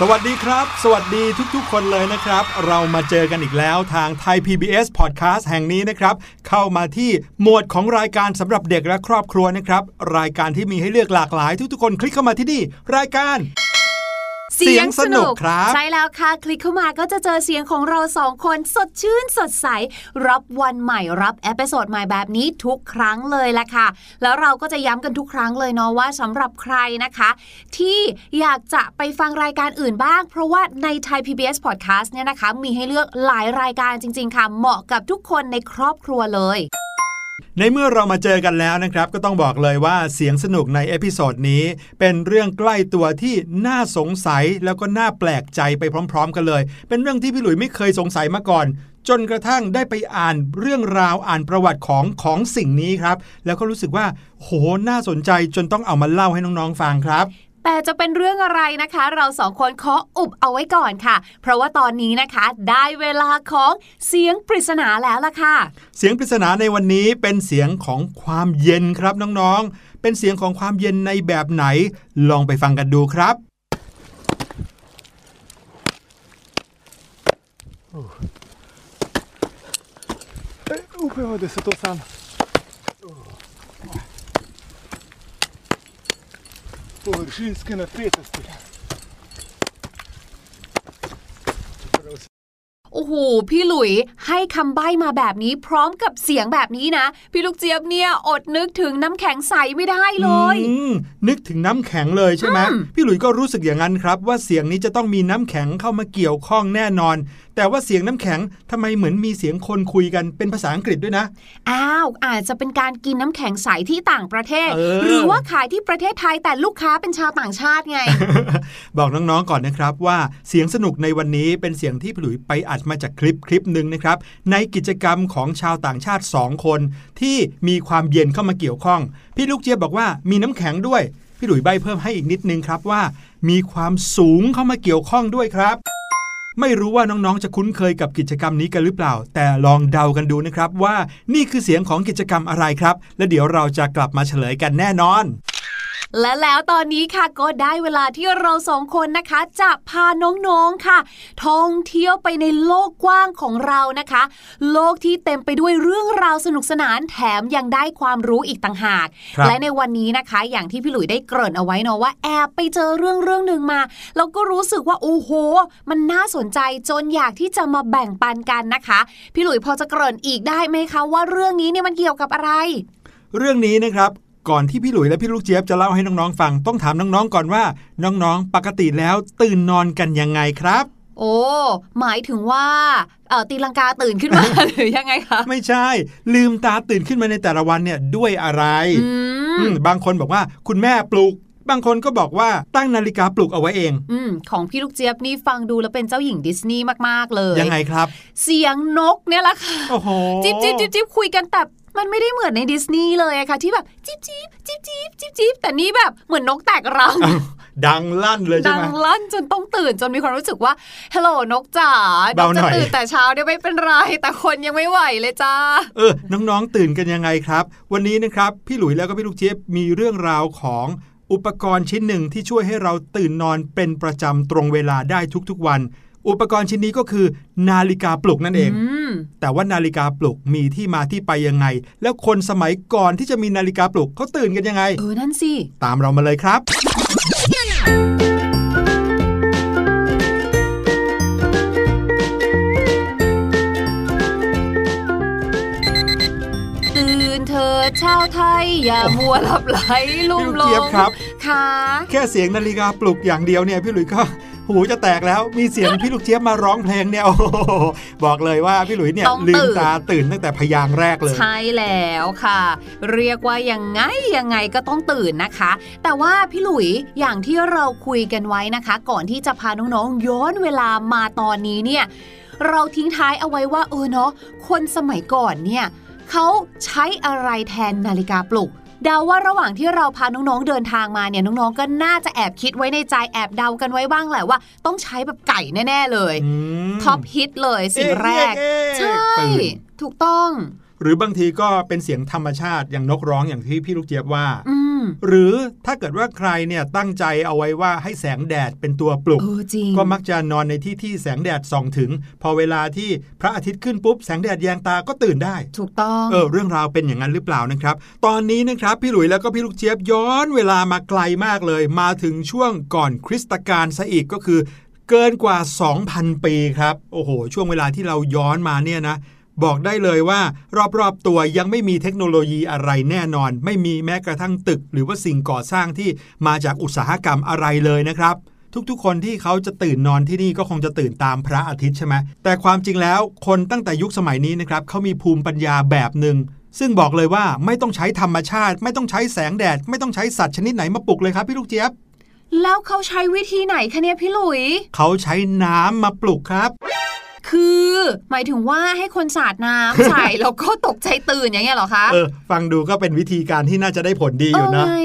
[0.00, 6.14] สวัสดีครับ สวัสดีทุกๆ คนเลยนะครับ เรามาเจอกันอีกแล้วทางไทย PBS Podcast แห่งนี้นะครับ
[6.48, 7.10] เข้ามาที่
[7.42, 9.82] หมวดของรายการสำหรับเด็กและครอบครัวนะครับ
[10.16, 12.62] รายการที่มีให้เลือกหลากหลายทุกๆ คนคลิกเข้ามาที่นี่
[12.96, 13.38] รายการ
[14.56, 19.66] เสียงสนุกครับ ใช่แล้วค่ะ คลิกเข้ามาก็จะเจอเสียงของเราสองคนสดชื่นสดใส
[20.26, 23.86] รับวันใหม่รับ episode ใหม่แบบนี้ทุกครั้งเลยแหละค่ะ
[24.22, 27.30] แล้วเราก็จะย้ำกันทุกครั้งเลยเนาะว่าสำหรับใครนะคะ
[27.76, 28.00] ที่
[28.40, 36.60] อยากจะไปฟังรายการอื่นบ้าง เพราะว่าในไทย PBS Podcast เนี่ยนะคะ มีให้เลือกหลายรายการจริง ๆ ค่ะ เหมาะกับทุกคนในครอบครัวเลย
[37.58, 41.64] ในเมื่อเรามาเจอกันแล้วนะครับ ก็ต้องบอกเลยว่าเสียงสนุกใน episode นี้
[41.98, 43.34] เป็นเรื่องใกล้ตัวที่
[43.66, 48.66] น่าสงสัยแล้วก็น่าแปลกใจไปพร้อม ๆ กันเลย เป็นเรื่องที่พี่หลุยไม่เคยสงสัยมาก่อน
[49.08, 53.16] จนกระทั่งได้ไปอ่านเรื่องราวอ่านประวัติของของสิ่งนี้ครับ
[53.46, 54.06] แล้วก็รู้สึกว่า
[54.42, 54.48] โห
[54.88, 57.26] น่าสนใจจนต้องเอามาเล่าให้น้องๆฟังครับ
[57.68, 63.72] แต่จะเป็นเรื่องอะไรนะคะ เราสองคนขออุบเอาไว้ก่อนค่ะ เพราะว่าตอนนี้นะคะได้เวลาของ
[64.08, 65.56] เสียงปริศนาแล้วล่ะค่ะ
[65.98, 71.64] เสียงปริศนาในวันนี้เป็นเสียงของความเย็นครับน้องๆ เป็นเสียงของความเย็นในแบบไหน
[72.30, 73.34] ลองไปฟังกันดูครับ
[81.14, 81.96] Hoe var det så då sen?
[87.06, 88.42] Površinske napetosti.
[92.92, 93.14] โอ้โห
[93.50, 93.90] พี่หลุย
[94.26, 100.92] ให้คำใบ้มาแบบนี้พร้อมกับเสียงแบบนี้นะ พี่ลูกเจี๊ยบเนี่ยอดนึกถึงน้ำแข็งใสไม่ได้เลยอืม
[101.28, 107.16] นึกถึงน้ำแข็งเลยใช่ไหมอืมพี่หลุยส์ก็รู้สึกอย่างนั้นครับ ว่าเสียงนี้จะต้องมีน้ำแข็งเข้ามาเกี่ยวข้องแน่นอน
[107.56, 111.24] แต่ว่าเสียงน้ำแข็งทำไมเหมือนมีเสียงคนคุยกันเป็นภาษาอังกฤษด้วยนะ
[111.70, 117.98] อ้าว อาจจะเป็นการกินน้ำแข็งใสที่ต่างประเทศเออหรือว่าขายที่ประเทศไทยแต่ลูกค้าเป็นชาวต่างชาติไง
[118.98, 120.18] บอกน้องๆก่อนนะครับว่า
[120.48, 124.16] เสียงสนุกในวันนี้เป็นเสียงที่พี่หลุยไปอัดมาจากคลิปคลิปหนึ่งนะครับ
[124.50, 126.80] ในกิจกรรมของชาวต่างชาติ 2 คน
[127.20, 127.36] ที่
[127.68, 129.00] มีความเย็นเข้ามาเกี่ยวข้อง
[129.36, 131.02] พี่ลูกเจี๊ยบบอกว่ามีน้ำแข็งด้วย
[131.38, 133.02] พี่หลุยใบเพิ่มให้อีกนิดนึงครับว่า
[133.48, 135.76] มีความสูงเข้ามาเกี่ยวข้องด้วยครับ
[136.60, 140.96] ไม่รู้ว่าน้องๆ จะคุ้นเคยกับกิจกรรมนี้กันหรือเปล่า แต่ลองเดากันดูนะครับว่า
[141.34, 145.24] นี่คือเสียงของกิจกรรมอะไรครับ และเดี๋ยวเราจะกลับมาเฉลยกันแน่นอน
[146.20, 150.98] และแล้วตอนนี้ค่ะก็ได้เวลาที่เราสองคนนะคะ จะพาน้องๆค่ะ
[151.46, 154.22] ท่องเที่ยวไปในโลกกว้างของเรานะคะ
[154.72, 159.06] โลกที่เต็มไปด้วยเรื่องราวสนุกสนานแถมยังได้ความรู้อีกต่างหาก
[159.36, 163.80] ครับและในวันนี้นะคะ อย่างที่พี่หลุยได้เกริ่นเอาไว้เนาะว่าแอบไปเจอเรื่องเรื่องหนึ่งมา
[164.16, 165.30] แล้วก็รู้สึกว่าโอ้โห
[165.90, 166.58] มันน่าสนใจ
[166.88, 169.00] จนอยากที่จะมาแบ่งปันกันนะคะ
[169.34, 172.50] พี่หลุยพอจะเกริ่นอีกได้ไหมคะว่าเรื่องนี้เนี่ยมันเกี่ยวกับอะไร
[173.36, 174.12] เรื่องนี้นะครับ
[174.48, 177.64] ก่อนที่พี่หลุยและพี่ลูกเจี๊ยบจะเล่าให้น้องๆฟัง ต้องถามน้องๆก่อนว่า
[178.04, 180.84] น้องๆ ปกติแล้วตื่นนอนกันยังไงครับ
[181.18, 181.36] โอ้
[182.00, 182.66] หมายถึงว่า
[183.28, 185.86] เออตีลังกาตื่นขึ้นมา หรือยังไงคะไม่ใช่
[186.34, 188.64] ลืมตาตื่นขึ้นมาในแต่ละวันเนี่ยด้วยอะไร
[189.02, 189.08] อื
[189.52, 191.34] มอืมบางคนบอกว่าคุณแม่ปลุก
[191.70, 198.06] บางคนก็บอกว่าตั้งนาฬิกาปลุกเอาไว้เอง อืมของพี่ลูกเจี๊ยบนี่ฟังดูแล้วเป็นเจ้าหญิงดิสนีย์มากๆเลย ยังไงครับ
[198.42, 200.08] เสียงนกเนี่ยแหละค่ะ โอ้โห
[200.44, 201.60] จิ๊บจิ๊บจิ๊บจิ๊บคุยกันแต่
[201.98, 207.40] มันไม่ได้เหมือนในดิสนีย์เลยอะค่ะที่แบบจิ๊บจิ๊บจิ๊บจิ๊บจิ๊บจิ๊บแต่นี่แบบเหมือนนกแตกรังอ้าว
[207.86, 210.72] ดังลั่นเลยใช่ดัไหงมลั่นจนต้องตื่นจนมีความรู้สึกว่า
[211.14, 211.92] ฮัลโหลนกจ๋า
[212.30, 215.54] นเบากหน่จะอยตื่นแต่เช้าเนี่ยไม่เป็นไรแต่คนยังไม่ไหวเลยจ้า
[215.96, 220.86] เออ น้องๆตื่นกันยังไงครับ วันนี้นะครับพี่หลุยแล้วก็พี่ลูกเจี๊ยบมีเรื่องราวของ
[221.32, 225.20] อุปกรณ์ชิ้นหนึ่งที่ช่วยให้เราตื่นนอนเป็นประจำตรงเวลาได้
[225.50, 225.80] ทุกๆวัน
[226.28, 227.26] อุปกรณ์ชิ้นนี้ก็คือ
[227.68, 231.66] นาฬิกาปลุกนั่นเองอืมแต่ว่านาฬิกาปลุกมีที่มาที่ไปยังไง
[232.02, 235.52] แล้วคนสมัยก่อนที่จะมีนาฬิกาปลุกเขาตื่นกันยังไง เออ นั่นสิ
[235.84, 236.60] ตามเรามาเลยครับ
[246.96, 249.78] ตื่นเธอชาวไทย อย่ามัวหลับไหล
[250.30, 251.10] ลุ่มหลพี่ลูกเจี๊ยบงครับ
[251.46, 251.64] ค่ะ
[252.10, 254.22] แค่เสียงนาฬิกาปลุกอย่างเดียวเนี่ยพี่หลุยก็
[254.68, 257.44] หูจะแตกแล้วมีเสียงพี่ลูกเจี๊ยบมาร้องเพลงเนี่ยโอ้โห
[258.24, 262.60] บอกเลยว่าพี่หลุยเนี่ยต้องลืตื่มนตาตื่นตั้งแต่พยางค์แรกเลย ใช่แล้วค่ะ
[263.12, 264.00] เรียกว่ายังไง
[264.36, 272.04] ยังไงก็ต้องตื่นนะคะ แต่ว่าพี่หลุยอย่างที่เราคุยกันไว้นะคะ ก่อนที่จะพาน้องๆย้อนเวลามาตอนนี้เนี่ย
[272.68, 274.30] เราทิ้งท้ายเอาไว้ว่าเออเนาะ
[274.68, 275.84] คนสมัยก่อนเนี่ย
[276.30, 276.46] เขา
[276.84, 278.70] ใช้อะไรแทนนาฬิกาปลุก
[279.04, 286.52] เดาว่าระหว่างที่เราพาน้องๆเดินทางมาเนี่ยน้องๆก็น่าจะแอบคิดไว้ในใจแอบเดากันไว้บ้างแหละว่า ต้องใช้แบบไก่แน่ ๆเลยอื
[286.90, 290.50] มท็อปฮิตเลยสิ่งแรกเอ๊ะเอ๊ะเอ๊ะใช่ตื่นถูกต้อง
[291.00, 295.54] หรือบางทีก็เป็นเสียงธรรมชาติอย่างนกร้องอย่างที่พี่ลูกเจี๊ยบว่าอืมหรือ
[295.86, 302.10] ถ้าเกิดว่าใครเนี่ยตั้งใจเอาไว้ว่าให้แสงแดดเป็นตัวปลุกเออจริงก็มักจะนอนในที่ที่แสงแดดส่องถึง
[302.42, 303.10] พอเวลาที่
[303.40, 307.94] พระอาทิตย์ขึ้นปุ๊บแสงแดดแยงตาก็ตื่นได้ ถูกต้องเออเรื่องราวเป็นอย่างนั้นหรือเปล่านะครับ
[308.26, 314.60] ตอนนี้นะครับพี่หลุยแล้วก็พี่ลูกเจี๊ยบย้อนเวลามาไกลมากเลย มาถึงช่วงก่อนคริสตกาลซะอีกก็คือ
[315.10, 315.58] เกินกว่า
[316.00, 319.16] 2,000 ปีครับ โอ้โห ช่วงเวลาที่เราย้อนมาเนี่ยนะ
[319.64, 320.40] บอกได้เลยว่า
[320.98, 326.08] รอบๆตัวยังไม่มีเทคโนโลยีอะไรแน่นอน ไม่มีแม้กระทั่งตึก หรือว่าสิ่งก่อสร้างที่
[326.46, 328.36] มาจากอุตสาหกรรมอะไรเลยนะครับ
[328.90, 336.36] ทุกๆ คนที่เขาจะตื่นนอนที่นี่ก็คงจะตื่นตามพระอาทิตย์ใช่ไหมแต่ความจริงแล้วคนตั้งแต่ยุคสมัยนี้นะครับเขามีภูมิปัญญาแบบหนึ่ง
[336.78, 341.90] ซึ่งบอกเลยว่าไม่ต้องใช้ธรรมชาติ ไม่ต้องใช้แสงแดด ไม่ต้องใช้สัตว์ชนิดไหนมาปลุกเลยครับพี่ลูกเจี๊ยบ
[342.62, 344.62] แล้วเขาใช้วิธีไหนคะเนี่ยพี่หลุย
[344.96, 346.70] เขาใช้น้ำมาปลุกครับ
[347.50, 347.90] คือ
[348.30, 354.96] หมายถึงว่าให้คนสาดน้ำใส่แล้วก็ตกใจตื่นอย่างเงี้ยเหรอคะเออฟังดูก็เป็นวิธีการที่น่าจะได้ผลดีอยู่นะเไง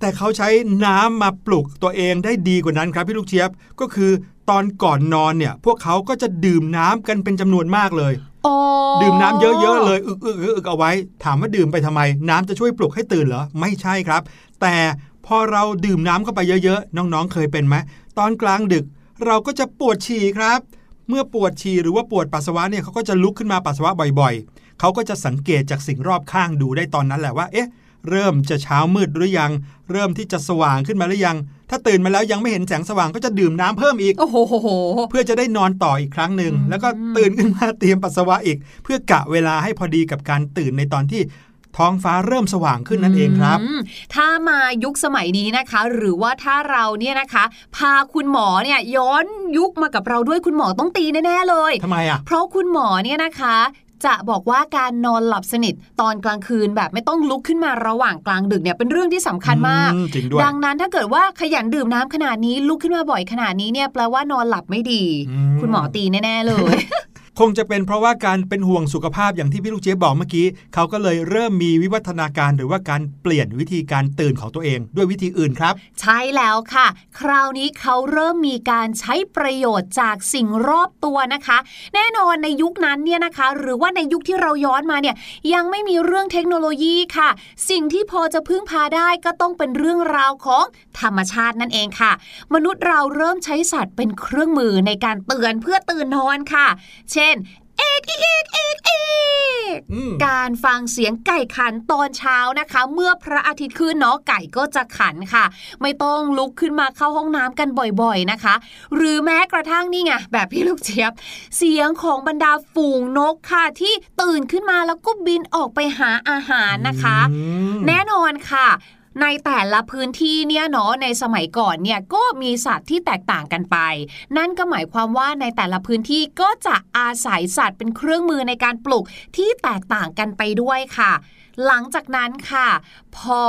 [0.00, 0.48] แต่เขาใช้
[0.84, 4.10] น้ำมาปลุกตัวเองได้ดีกว่านั้นครับพี่ลูกเจี๊ยบก็คือ
[4.50, 8.12] ตอนก่อนนอนเนี่ย พวกเขาก็จะดื่มน้ำกันเป็นจำนวนมากเลย
[8.44, 8.54] โอ้
[9.02, 10.24] ดื่มน้ำเยอะๆเลยอึกๆ
[10.56, 10.90] อึกๆเอาไว้
[11.24, 14.22] ถามว่าดื่มไปทำไม น้ำจะช่วยปลุกให้ตื่นเหรอ ไม่ใช่ครับ
[14.60, 14.76] แต่
[15.26, 17.76] พอเราดื่มน้ำเข้าไปเยอะๆ น้องๆ เคยเป็นไหม
[18.18, 18.84] ตอนกลางดึก
[19.26, 20.60] เราก็จะปวดฉี่ครับ
[21.10, 23.90] เมื่อปวดฉี่หรือว่าปวดปัสสาวะเนี่ยเขาก็จะลุกขึ้นมาปัสสาวะ
[24.20, 27.68] บ่อยๆ เขาก็จะสังเกตจากสิ่งรอบข้างดูได้ตอนนั้นแหละว่า เอ๊ะ
[28.08, 29.52] เริ่มจะเช้ามืดหรือยัง
[29.90, 31.36] เริ่มที่จะสว่างขึ้นมาหรือยัง
[31.70, 34.36] ถ้าตื่นมาแล้วยังไม่เห็นแสงสว่างก็จะดื่มน้ำเพิ่มอีก โอ้โห
[35.10, 41.20] เพื่อจะได้นอนต่ออีกครั้งหนึ่งอืมแล้วก็ตื่นขึ้นมาเตรียมปัสสาวะอีก เพื่อกะเวลาให้พอดีกับการตื่นในตอนที่
[41.76, 43.80] ท้องฟ้าเริ่มสว่างขึ้นนั่นเองครับม
[44.14, 47.44] ถ้ามายุคสมัยนี้นะคะ หรือว่าถ้าเราเนี่ยนะคะ
[47.76, 49.24] พาคุณหมอเนี่ยย้อน
[49.58, 53.56] ยุคมากับเราด้วยคุณหมอต้องตีแน่ๆเลยทำไมอะเพราะคุณหมอเนี่ยนะคะ
[54.06, 66.74] จะบอกว่าการนอนหลับสนิทตอนกลางคืนแบบไม่ต้องลุกขึ้นมาระหว่างกลางดึกเนี่ยเป็นเรื่องที่สำคัญมากอืมจริงด้วยดังนั้นถ้าเกิดว่าขยันดื่มน้ำขนาดนี้ลุกขึ้นมาบ่อยขนาดนี้เนี่ยแปลว่านอนหลับไม่ดีอืมคุณหมอตีแน่ ๆ เลย
[67.44, 76.86] คงจะเป็นเพราะว่าการเป็นห่วงสุขภาพอย่างที่พี่ลูกเจี๊ยบบอกเมื่อกี้ เขาก็เลยเริ่มมีวิวัฒนาการหรือว่าการเปลี่ยนวิธีการตื่นของตัวเอง ด้วยวิธีอื่นครับ ใช่แล้วค่ะ
[77.20, 81.58] คราวนี้เขาเริ่มมีการใช้ประโยชน์จากสิ่งรอบตัวนะคะ
[81.94, 85.16] แน่นอนในยุคนั้นเนี่ยนะคะ หรือว่าในยุคที่เราย้อนมาเนี่ย
[85.54, 87.28] ยังไม่มีเรื่องเทคโนโลยีค่ะ
[87.70, 90.64] สิ่งที่พอจะพึ่งพาได้ก็ต้องเป็นเรื่องราวของ
[91.00, 92.12] ธรรมชาตินั่นเองค่ะ
[92.54, 96.68] มนุษย์เราเริ่มใช้สัตว์เป็นเครื่องมือในการเตือนเพื่อตื่นนอนค่ะ
[97.12, 97.29] เช่น
[97.78, 98.90] เอกเอกเอกเอ
[99.76, 105.44] กอืมการฟังเสียงไก่ขันตอนเช้านะคะ เมื่อพระอาทิตย์ขึ้นเนาะไก่ก็จะขันค่ะ
[105.82, 107.68] ไม่ต้องลุกขึ้นมาเข้าห้องน้ำกัน
[108.02, 108.54] บ่อยๆนะคะ
[108.94, 111.12] หรือแม้กระทั่งนี่ไงแบบพี่ลูกเจี๊ยบ
[111.56, 117.40] เสียงของบรรดาฝูงนกค่ะที่ตื่นขึ้นมาแล้วก็บินออกไปหาอาหารนะคะอื
[117.76, 118.68] มแน่นอนค่ะ
[119.20, 123.76] ในแต่ละพื้นที่เนี่ยเนาะในสมัยก่อนเนี่ยก็มีสัตว์ที่แตกต่างกันไป
[124.36, 129.04] นั่นก็หมายความว่าในแต่ละพื้นที่ก็จะอาศัยสัตว์เป็นเครื่องมือในการปลูก
[129.36, 131.12] ที่แตกต่างกันไปด้วยค่ะ
[131.66, 132.68] หลังจากนั้นค่ะ
[133.16, 133.42] พอ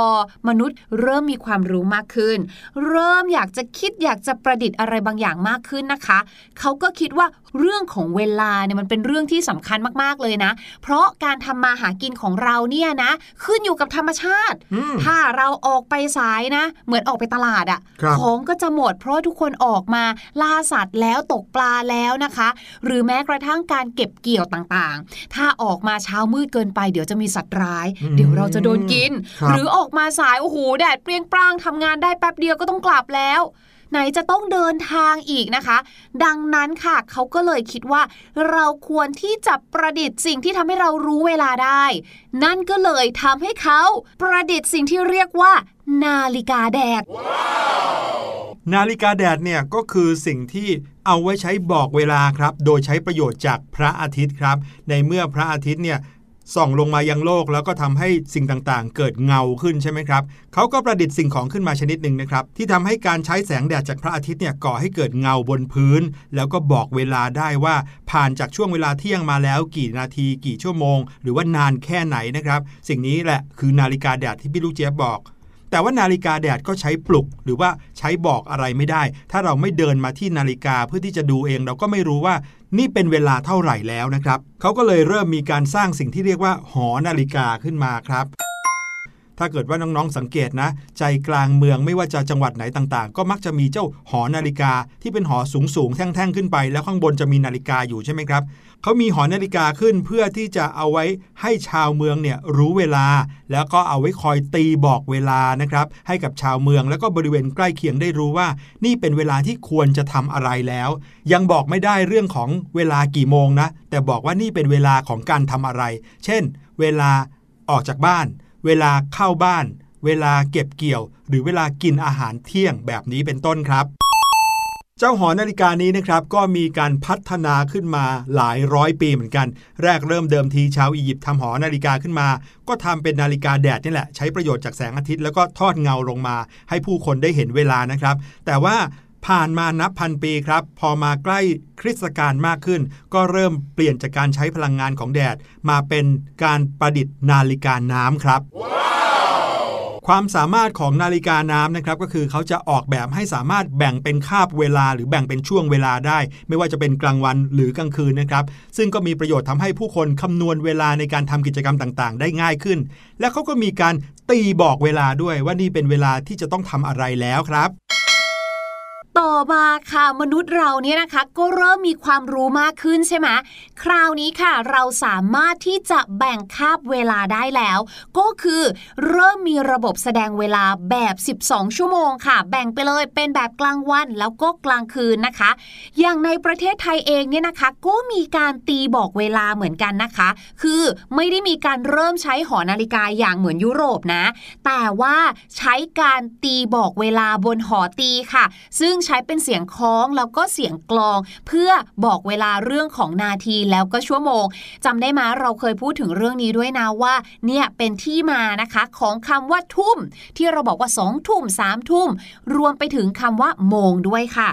[0.48, 2.38] มนุษย์เริ่มมีความรู้มากขึ้น
[2.86, 6.18] เริ่มอยากจะคิดอยากจะประดิษฐ์อะไรบางอย่างมากขึ้นนะคะ
[6.58, 7.26] เขาก็คิดว่า
[7.58, 10.52] เรื่องของเวลาเนี่ยมันเป็นเรื่องที่สำคัญมากๆเลยนะ
[10.82, 13.10] เพราะการทำมาหากินของเราเนี่ยนะ
[13.44, 20.04] ขึ้นอยู่กับธรรมชาติอืมถ้าเราออกไปสายนะ เหมือนออกไปตลาดอะครับของก็จะหมด เพราะทุกคนออกมา
[20.40, 22.48] ล่าสัตว์แล้วตกปลาแล้วนะคะ
[22.84, 33.42] หรือแม้กระทั่งการเก็บเกี่ยวต่างๆ ถ้าออกมาเช้ามืดเกินไปเดี๋ยวจะมีสัตว์ร้ายอืมเดี๋ยวเราจะโดนกินครับหรือออกมาสายโอ้โหแดดเปรี้ยงปร้างทำงานได้แป๊บเดียวก็ต้องกลับแล้ว
[33.90, 35.78] ไหนจะต้องเดินทางอีกนะคะ
[36.24, 38.02] ดังนั้นค่ะเขาก็เลยคิดว่า
[38.50, 41.84] เราควรที่จะประดิษฐ์สิ่งที่ทำให้เรารู้เวลาได้
[42.44, 43.80] นั่นก็เลยทำให้เขา
[44.20, 45.52] ประดิษฐ์สิ่งที่เรียกว่า
[46.04, 47.02] นาฬิกาแดด
[48.74, 50.68] นาฬิกาแดดเนี่ยก็คือสิ่งที่
[51.06, 54.56] เอาไว้ใช้บอกเวลาครับ โดยใช้ประโยชน์จากพระอาทิตย์ครับ
[54.88, 55.98] ในเมื่อพระอาทิตย์เนี่ย
[56.54, 60.22] ส่องลงมายังโลกแล้วก็ทำให้สิ่งต่างๆ เกิดเงาขึ้นใช่ไหมครับ
[60.54, 66.02] เขาก็ประดิษฐ์สิ่งของขึ้นมาชนิดหนึ่งนะครับ ที่ทำให้การใช้แสงแดดจากพระอาทิตย์เนี่ยก่อให้เกิดเงาบนพื้น
[66.34, 67.76] แล้วก็บอกเวลาได้ว่า
[68.10, 75.20] ผ่านจากช่วงเวลาเที่ยงมาแล้วกี่นาที กี่ชั่วโมง หรือว่านานแค่ไหนนะครับ สิ่งนี้แหละคือนาฬิกาแดดที่พี่ลูกเจี๊ยบบอก
[75.72, 82.34] แต่ว่านาฬิกาแดดก็ใช้ปลุก หรือว่าใช้บอกอะไรไม่ได้ ถ้าเราไม่เดินมาที่นาฬิกาเพื่อที่จะดูเอง เราก็ไม่รู้ว่า
[82.78, 88.51] นี่เป็นเวลาเท่าไหร่แล้วนะครับเขาก็เลยเริ่มมีการสร้างสิ่งที่เรียกว่าหอนาฬิกาขึ้นมาครับ
[89.42, 90.68] ถ้าเกิดว่าน้องๆสังเกตนะ
[90.98, 94.72] ใจกลางเมืองไม่ว่าจะจังหวัดไหนต่างๆ ก็มักจะมีเจ้าหอนาฬิกา
[95.02, 95.38] ที่เป็นหอ
[95.76, 98.42] สูงๆแท่งๆขึ้นไป แล้วข้างบนจะมีนาฬิกาอยู่ใช่ไหมครับ
[98.82, 101.04] เขามีหอนาฬิกาขึ้นเพื่อที่จะเอาไว้
[101.40, 103.06] ให้ชาวเมืองเนี่ยรู้เวลา
[103.52, 108.48] แล้วก็เอาไว้คอยตีบอกเวลานะครับให้กับชาวเมืองแล้วก็บริเวณใกล้เคียงได้รู้ว่า
[108.84, 110.88] นี่เป็นเวลาที่ควรจะทำอะไรแล้ว
[111.32, 115.82] ยังบอกไม่ได้เรื่องของเวลากี่โมงนะ แต่บอกว่านี่เป็นเวลาของการทำอะไร
[116.24, 116.42] เช่น
[116.80, 117.10] เวลา
[117.70, 118.26] ออกจากบ้าน
[118.66, 119.66] เวลาเข้าบ้าน
[120.04, 123.86] เวลาเก็บเกี่ยว หรือเวลากินอาหารเที่ยงแบบนี้เป็นต้นครับ
[124.98, 128.04] เจ้าหอนาฬิกานี้นะครับก็มีการพัฒนาขึ้นมา
[128.36, 129.46] หลายร้อยปีเหมือนกัน
[129.82, 132.28] แรกเริ่มเดิมทีชาวอียิปต์ทำหอนาฬิกาขึ้นมา
[132.68, 136.36] ก็ทำเป็นนาฬิกาแดดนี่แหละใช้ประโยชน์จากแสงอาทิตย์แล้วก็ทอดเงาลงมา
[136.68, 138.16] ให้ผู้คนได้เห็นเวลานะครับ
[138.46, 138.76] แต่ว่า
[139.26, 141.40] ผ่านมานับพันปีครับ พอมาใกล้
[141.80, 142.80] คริสตกาลมากขึ้น
[143.14, 145.36] ก็เริ่มเปลี่ยนจากการใช้พลังงานของแดด
[145.68, 146.06] มาเป็น
[146.44, 148.42] การประดิษฐ์นาฬิกาน้ำครับ
[150.08, 158.44] ความสามารถของนาฬิกาน้ำนะครับก็คือเขาจะออกแบบให้สามารถแบ่งเป็นคาบเวลา หรือแบ่งเป็นช่วงเวลาได้ ไม่ว่าจะเป็นกลางวันหรือกลางคืนนะครับ
[158.76, 162.78] ซึ่งก็มีประโยชน์ทำให้ผู้คนคำนวณเวลาในการทำกิจกรรมต่างๆ ได้ง่ายขึ้น
[163.20, 163.94] และเขาก็มีการ
[164.30, 167.68] ตีบอกเวลาด้วยว่านี่เป็นเวลาที่จะต้องทำอะไรแล้วครับ
[169.20, 173.28] ต่อมาค่ะมนุษย์เราเนี่ยนะคะ ก็เริ่มมีความรู้มากขึ้นใช่ไหม
[173.82, 177.78] คราวนี้ค่ะเราสามารถที่จะแบ่งคาบเวลาได้แล้ว
[178.18, 178.62] ก็คือ
[179.08, 185.50] เริ่มมีระบบแสดงเวลาแบบ 12 ชั่วโมงค่ะ แบ่งไปเลยเป็นแบบกลางวันแล้วก็กลางคืนนะคะ
[186.00, 190.28] อย่างในประเทศไทยเองเนี่ยนะคะ ก็มีการตีบอกเวลาเหมือนกันนะคะ
[190.62, 190.82] คือ
[191.14, 194.24] ไม่ได้มีการเริ่มใช้หอนาฬิกาอย่างเหมือนยุโรปนะ
[194.66, 195.16] แต่ว่า
[195.56, 198.46] ใช้การตีบอกเวลาบนหอตีค่ะ
[198.80, 201.70] ซึ่งใช้เป็นเสียงคล้องแล้วก็เสียงกลอง เพื่อ
[202.04, 204.44] บอกเวลาเรื่องของนาทีแล้วก็ชั่วโมง
[204.84, 207.14] จำได้ไหมเราเคยพูดถึงเรื่องนี้ด้วยนะว่า
[207.46, 209.98] เนี่ยเป็นที่มานะคะของคำว่าทุ่ม
[210.36, 212.08] ที่เราบอกว่าสองทุ่มสามทุ่ม
[212.56, 214.50] รวมไปถึงคำว่าโมงด้วยค่ะ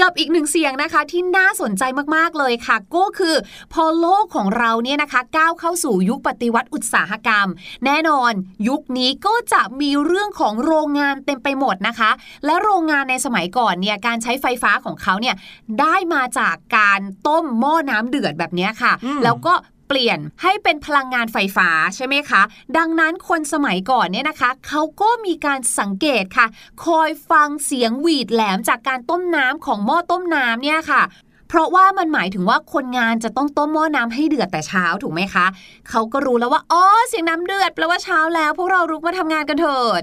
[0.00, 1.82] กับอีกหนึ่งเสียงนะคะที่น่าสนใจ
[2.16, 3.34] มากๆเลยค่ะ ก็คือ
[3.72, 7.46] พอโลกของเราเนี่ยนะคะ ก้าวเข้าสู่ยุคปฏิวัติอุตสาหกรรม
[7.84, 8.32] แน่นอน
[8.68, 12.10] ยุคนี้ก็จะมีเรื่องของโรงงานเต็มไปหมดนะคะ
[12.44, 15.34] และโรงงานในสมัยก่อนเนี่ยการใช้ไฟฟ้าของเขาเนี่ย
[15.80, 19.54] ได้มาจากการต้มหม้อน้ำเดือดแบบเนี้ยค่ะอืมแล้วก็
[19.88, 22.42] เปลี่ยนให้เป็นพลังงานไฟฟ้าใช่ไหมคะ
[22.76, 26.46] ดังนั้นคนสมัยก่อนเนี่ยนะคะเขาก็มีการสังเกตค่ะ
[26.84, 31.02] คอยฟังเสียงหวีดแหลมจากการต้มน้ำของหม้อต้มน้ำเนี่ยค่ะ
[31.48, 35.46] เพราะว่ามันหมายถึงว่าคนงานจะต้องต้มหม้อน้ำให้เดือดแต่เช้าถูกไหมคะ
[35.88, 40.02] เขาก็รู้แล้วว่าอ๋อเสียงน้ำเดือดแปลว่าเช้าแล้ว พวกเรารุกมาทำงานกันเถิด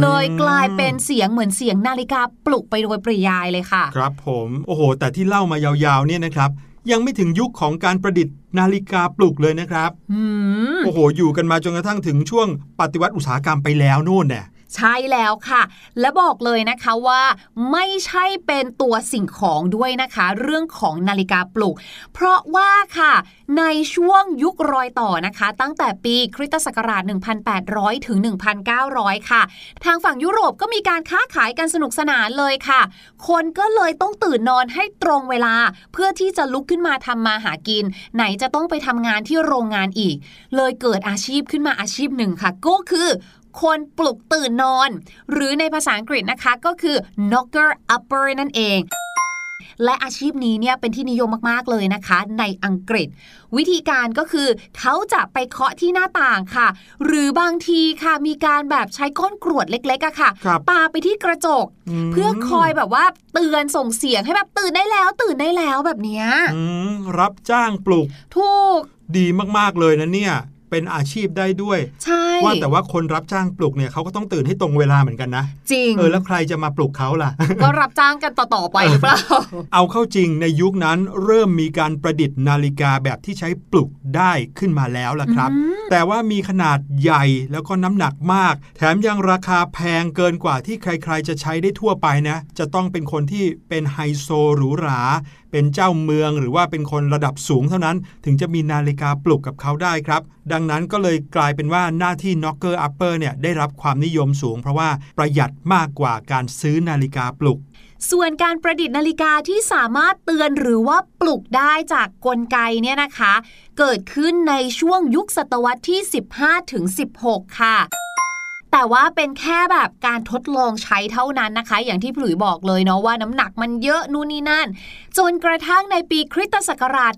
[0.00, 6.50] เลยกลายเป็นเสียงเหมือนเสียงนาฬิกาปลุกไปโดยปริยายเลยค่ะ ครับผม โอ้โห แต่ที่เล่ามายาวๆเนี่ยนะครับ
[6.90, 10.22] ยังไม่ถึงยุคของการประดิษฐ์นาฬิกาปลุกเลยนะครับอื
[10.78, 12.48] มโอ้โห อยู่กันมาจนกระทั่งถึงช่วง
[12.80, 14.44] ปฏิวัติอุตสาหกรรมไปแล้วนู่นเนี่ย
[14.76, 15.62] ใช่แล้วค่ะ
[16.00, 17.22] และบอกเลยนะคะว่า
[17.72, 21.74] ไม่ใช่เป็นตัวสิ่งของด้วยนะคะ เรื่องของนาฬิกาปลุก
[22.14, 23.12] เพราะว่าค่ะ
[23.58, 27.02] ในช่วงยุครอยต่อนะคะ ตั้งแต่ปีคริสตศักราช
[27.54, 28.18] 1800 ถึง
[28.74, 29.42] 1900 ค่ะ
[29.84, 32.80] ทางฝั่งยุโรปก็มีการค้าขายกันสนุกสนานเลยค่ะ
[33.28, 35.54] คนก็เลยต้องตื่นนอนให้ตรงเวลา
[35.92, 40.16] เพื่อที่จะลุกขึ้นมาทำมาหากิน ไหนจะต้องไปทำงานที่โรงงานอีก
[40.56, 43.08] เลยเกิดอาชีพขึ้นมาอาชีพหนึ่งค่ะ ก็คือ
[43.60, 44.90] คนปลุกตื่นนอน
[45.32, 46.96] หรือในภาษาอังกฤษนะคะก็คือ
[47.30, 48.80] knocker upper นั่นเอง
[49.84, 53.08] และอาชีพนี้เนี่ยเป็นที่นิยมมากๆเลยนะคะ ในอังกฤษ
[53.56, 56.68] วิธีการก็คือเขาจะไปเคาะที่หน้าต่างค่ะ
[57.04, 61.66] หรือบางทีค่ะมีการแบบใช้ก้อนกรวดเล็กๆอะค่ะครับปาไปที่กระจก
[62.06, 68.80] มเพื่อคอยแบบว่าเตือนส่งเสียงให้แบบตื่นได้แล้ว ตื่นได้แล้วแบบเนี้ยอืมรับจ้างปลุก ถูก
[69.16, 69.26] ดี
[69.58, 70.34] มากๆเลยนะเนี่ย
[70.72, 77.30] เป็นอาชีพได้ด้วย ใช่ ว่าแต่ว่าคนรับจ้างปลุกเนี่ยเขาก็ต้องตื่นให้ตรงเวลาเหมือนกันนะ จริง เออแล้วใครจะมาปลุกเขาล่ะ
[77.62, 79.18] ก็รับจ้างกันต่อ ๆ ไปหรือเปล่า
[79.74, 85.50] เอาเข้าจริงในยุคนั้นเริ่มมีการประดิษฐ์นาฬิกาแบบที่ใช้ปลุกได้ขึ้นมาแล้วล่ะครับ
[85.90, 95.00] แต่ว่ามีขนาดใหญ่แล้วก็น้ำหนักมาก แถมยังราคาแพงเกินกว่าที่ใคร ๆ จะใช้ได้ทั่วไปนะ จะต้องเป็นคนที่เป็นไฮโซหรูหรา
[95.52, 104.88] เป็นเจ้าเมืองหรือว่าเป็นคนระดับสูงเท่านั้น ถึงจะมีนาฬิกาปลุกกับเขาได้ครับ ดังนั้นก็เลยกลายเป็นว่าหน้าที่ knocker upper เนี่ยได้รับความนิยมสูง เพราะว่า
[105.18, 107.58] ประหยัดมากกว่าการซื้อนาฬิกาปลุก
[108.10, 113.32] ส่วนการประดิษฐ์นาฬิกาที่สามารถเตือนหรือว่าปลุกได้จากกลไกเนี่ยนะคะ
[113.78, 116.00] เกิดขึ้นในช่วงยุคศตวรรษที่
[116.36, 116.84] 15ถึง
[117.22, 117.76] 16 ค่ะ
[118.72, 124.66] แต่ว่าเป็นแค่แบบการทดลองใช้เท่านั้นนะคะ อย่างที่พี่หลุยบอกเลยเนาะว่าน้ำหนักมันเยอะนู่นนี่นั่น
[125.18, 127.12] จนกระทั่งในปีคริสตศักราช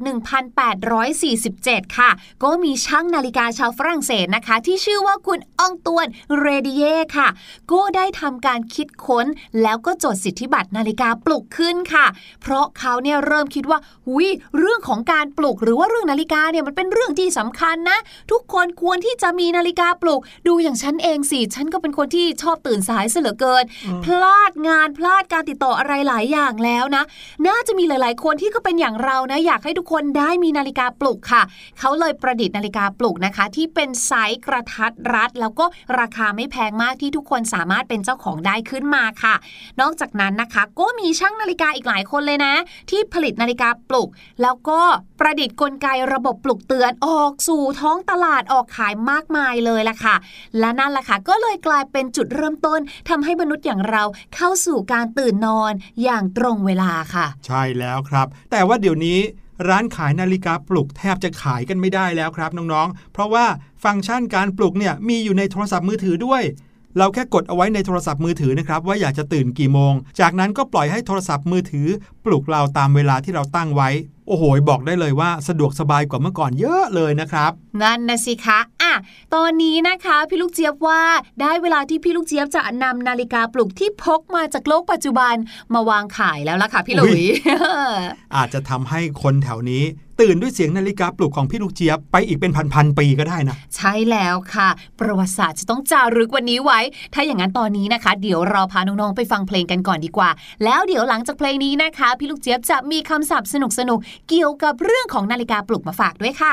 [0.76, 2.10] 1847 ค่ะ
[2.42, 6.06] ก็มีช่างนาฬิกาชาวฝรั่งเศสนะคะ ที่ชื่อว่าคุณอองตวน
[6.40, 7.28] เรดิเย่ค่ะ
[7.72, 9.26] ก็ได้ทำการคิดค้น
[9.62, 12.06] แล้วก็จดสิทธิบัตรนาฬิกาปลุกขึ้นค่ะ
[12.42, 14.26] เพราะเขาเนี่ยเริ่มคิดว่าหุย
[14.58, 17.98] เรื่องของการปลุกหรือว่าเรื่องนาฬิกาเนี่ยมันเป็นเรื่องที่สำคัญนะ
[18.30, 23.64] ทุกคนควรที่จะมีนาฬิกาปลุกดูอย่างฉันเองสิฉันก็เป็นคนที่ชอบตื่นสายเสียเหลือเกิน
[24.04, 27.04] พลาดงานพลาดการติดต่ออะไรหลายอย่างแล้วนะ
[27.46, 31.42] น่าจะมีหลาย ๆ คนที่ก็เป็นอย่างเรานะ อยากให้ทุกคนได้มีนาฬิกาปลุกค่ะ
[31.78, 35.64] เขาเลยประดิษฐ์นาฬิกาปลุกนะคะ ที่เป็นไซส์กระทัดรัด แล้วก็
[35.98, 39.34] ราคาไม่แพงมากที่ทุกคนสามารถเป็นเจ้าของได้ขึ้นมาค่ะ
[39.80, 42.54] นอกจากนั้นนะคะ ก็มีช่างนาฬิกาอีกหลายคนเลยนะ
[42.90, 44.08] ที่ผลิตนาฬิกาปลุก
[44.42, 44.80] แล้วก็
[45.20, 50.14] ประดิษฐ์กลไกระบบปลุกเตือนออกสู่ท้องตลาดออกขายมากมายเลยล่ะค่ะ
[50.58, 59.18] และนั่นแหละค่ะก็เลยกลายเป็นจุดเริ่มต้นทำให้มนุษย์อย่างเราเข้าสู่การตื่นนอนอย่างตรงเวลาค่ะ ใช่แล้วครับ แต่ว่าเดี๋ยวนี้
[59.68, 63.46] ร้านขายนาฬิกาปลุกแทบจะขายกันไม่ได้แล้วครับน้องๆ เพราะว่า
[63.84, 66.42] ฟังก์ชันการปลุกเนี่ยมีอยู่ในโทรศัพท์มือถือด้วย
[66.98, 71.88] เราแค่กดเอาไว้ในโทรศัพท์มือถือนะครับว่าอยากจะตื่นกี่โมง จากนั้นก็ปล่อยให้โทรศัพท์มือถือ
[72.24, 73.90] ปลุกเราตามเวลาที่เราตั้งไว้
[74.28, 78.73] โอ้โห บอกได้เลยว่าสะดวกสบายกว่าเมื่อก่อนเยอะเลยนะครับ นั่นนะสิคะอะ
[79.34, 81.02] ตอนนี้นะคะพี่ลูกเจี๊ยบว่า
[81.40, 85.34] ได้เวลาที่พี่ลูกเจี๊ยบจะนำนาฬิกาปลุกที่พกมาจากโลกปัจจุบัน
[85.74, 87.22] มาวางขายแล้วล่ะค่ะพี่หลุย
[88.36, 89.84] อาจจะทำให้คนแถวนี้
[90.20, 94.68] ตื่นด้วยเสียงนาฬิกาปลุกของพี่ลูกเจี๊ยบไปอีกเป็นพันๆปีก็ได้นะ ใช่แล้วค่ะ
[95.00, 96.80] ประวัติศาสตร์จะต้องจารึกวันนี้ไว้
[97.14, 100.30] ถ้าอย่างนั้นตอนนี้นะคะ เดี๋ยวเราพาน้องๆไปฟังเพลงกันก่อนดีกว่า
[100.64, 103.54] แล้วเดี๋ยวหลังจากเพลงนี้นะคะ พี่ลูกเจี๊ยบจะมีคำศัพท์ส
[103.88, 106.52] นุกๆเกี่ยวกับเรื่องของนาฬิกาปลุกมาฝากด้วยค่ะ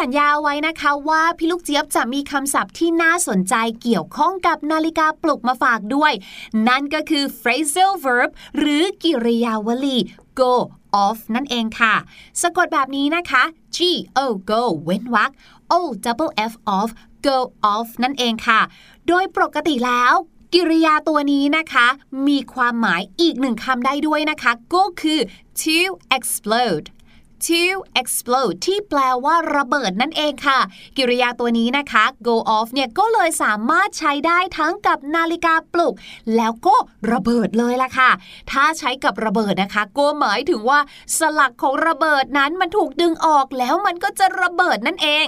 [0.00, 6.12] สัญญาไว้นะคะว่าพี่ลูกเจี๊ยบจะมีคำศัพท์ที่น่าสนใจเกี่ยวข้องกับนาฬิกาปลุกมาฝากด้วย
[6.68, 9.98] นั่นก็คือ phrasal verb หรือกิริยาวลี
[10.40, 10.52] go
[11.04, 11.94] off นั่นเองค่ะ
[12.42, 13.42] สะกดแบบนี้นะคะ
[13.76, 13.78] g
[14.18, 15.30] o go เว้นวรรค
[15.72, 16.90] o double f off
[17.26, 17.38] go
[17.72, 18.60] off นั่นเองค่ะ
[19.08, 20.14] โดยปกติแล้ว
[20.54, 21.86] กิริยาตัวนี้นะคะ
[22.26, 25.20] มีความหมายอีกหนึ่งคำได้ด้วยนะคะ ก็คือ
[25.60, 25.78] to
[26.16, 26.86] explode
[27.48, 27.62] to
[28.00, 30.58] explode ที่แปลว่าระเบิดนั่นเองค่ะ
[30.96, 35.94] กิริยาตัวนี้นะคะ go off เนี่ยก็เลยสามารถใช้ได้ทั้งกับนาฬิกาปลุก
[36.36, 36.76] แล้วก็
[37.12, 38.10] ระเบิดเลยล่ะค่ะ
[38.50, 40.80] ถ้าใช้กับระเบิดนะคะ ก็หมายถึงว่า
[41.18, 45.26] สลักของระเบิดนั้นมันถูกดึงออกแล้วมันก็จะระเบิดนั่นเอง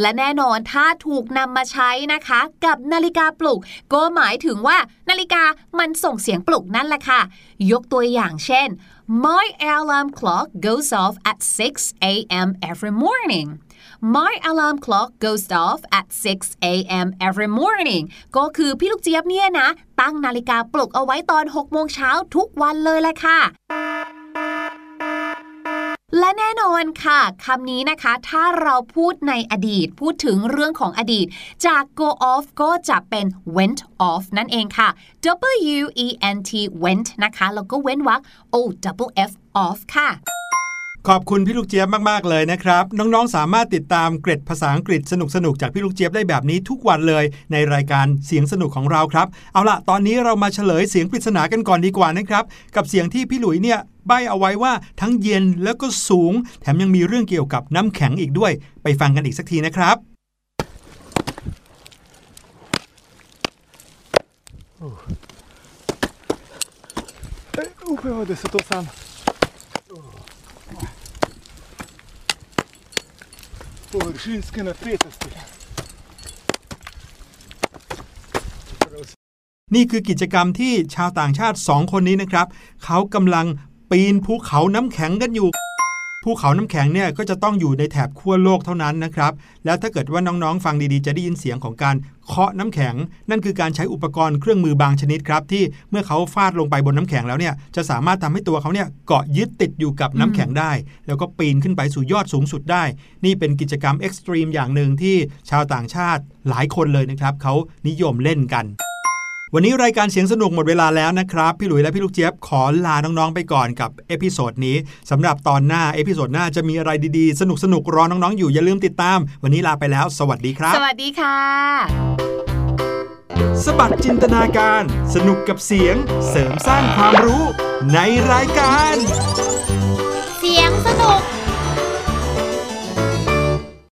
[0.00, 3.60] และแน่นอนถ้าถูกนำมาใช้นะคะ กับนาฬิกาปลุก
[3.92, 4.76] ก็หมายถึงว่า
[5.10, 5.42] นาฬิกา
[5.78, 7.20] มันส่งเสียงปลุกนั่นแหละค่ะ
[7.70, 8.68] ยกตัวอย่างเช่น
[9.12, 12.56] My alarm clock goes off at 6 a.m.
[12.62, 13.60] every morning
[14.00, 17.14] My alarm clock goes off at 6 a.m.
[17.20, 18.04] every morning
[18.36, 19.68] ก็คือพี่ลูกเจี๊ยบเนี่ยนะ
[20.00, 23.38] ตั้งนาฬิกาปลุกเอาไว้ตอน 6 โมงเช้าทุกวันเลยแหละค่ะ
[26.18, 31.26] และแน่นอนค่ะคำนี้นะคะ ถ้าเราพูดในอดีต พูดถึงเรื่องของอดีต
[31.66, 34.88] จาก go off ก็จะเป็น went off นั่นเองค่ะ
[35.80, 36.50] W E N T
[36.84, 38.20] went นะคะ แล้วก็เว้นวรรค
[38.54, 39.32] O double F
[39.64, 40.10] off ค่ะ
[41.08, 52.44] ขอบคุณพี่ลูกเจี๊ยบมาก ๆ เลยนะครับ น้อง ๆ สามารถติดตามเกร็ดภาษาอังกฤษสนุก ๆ จากพี่ลูกเจี๊ยบได้แบบนี้ทุกวันเลย ในรายการเสียงสนุกของเราครับ เอาล่ะ ตอนนี้เรามาเฉลยเสียงปริศนากันก่อนดีกว่านะครับ
[52.76, 59.98] กับเสียงที่พี่หลุยเนี่ย ใบเอาไว้ว่าทั้งเย็นแล้วก็สูง แถมยังมีเรื่องเกี่ยวกับน้ำแข็งอีกด้วย ไปฟังกันอีกสักทีนะครับ
[67.92, 68.84] Upevade se to sam.
[73.90, 75.30] Površinske napetosti.
[79.74, 82.46] นี่คือกิจกรรมที่ชาวต่างชาติ 2 คนนี้นะครับ
[82.84, 83.46] เขากำลัง
[83.92, 85.48] ปีนภูเขาน้ำแข็งกันอยู่
[86.24, 89.32] ภูเขาน้ำแข็งเนี่ยก็จะต้องอยู่ในแถบขั้วโลกเท่านั้นนะครับ
[89.64, 92.94] แล้วถ้าเกิดว่าน้องๆ ฟังดีๆ จะได้ยินเสียงของการเคาะน้ำแข็ง
[93.30, 100.72] นั่นคือการใช้อุปกรณ์เครื่องมือบางชนิดครับ ที่เมื่อเขาฟาดลงไปบนน้ำแข็งแล้วเนี่ยจะสามารถทำให้ตัวเขาเนี่ยเกาะยึดติดอยู่กับน้ำแข็งได้
[101.06, 102.84] แล้วก็ปีนขึ้นไปสู่ยอดสูงสุดได้
[103.24, 105.16] นี่เป็นกิจกรรมเอ็กซ์ตรีมอย่างหนึ่งที่
[105.50, 107.54] ชาวต่างชาติหลายคนเลยนะครับเขา
[107.88, 108.66] นิยมเล่นกัน
[109.54, 114.76] วันนี้รายการเสียงสนุกหมดเวลาแล้วนะครับ พี่หลุยและพี่ลูกเจี๊ยบขอลาน้องๆไปก่อนกับ episode นี้
[115.10, 121.38] สำหรับตอนหน้า episode หน้าจะมีอะไรดีๆ สนุกๆรอน้องๆอยู่อย่าลืมติดตาม วันนี้ลาไปแล้ว สวัสดีครับ สวัสดีค่ะ
[123.64, 124.82] สะบัดจินตนาการ
[125.14, 125.96] สนุกกับเสียง
[126.28, 127.44] เสริมสร้างความรู้
[127.94, 127.98] ใน
[128.32, 128.94] รายการ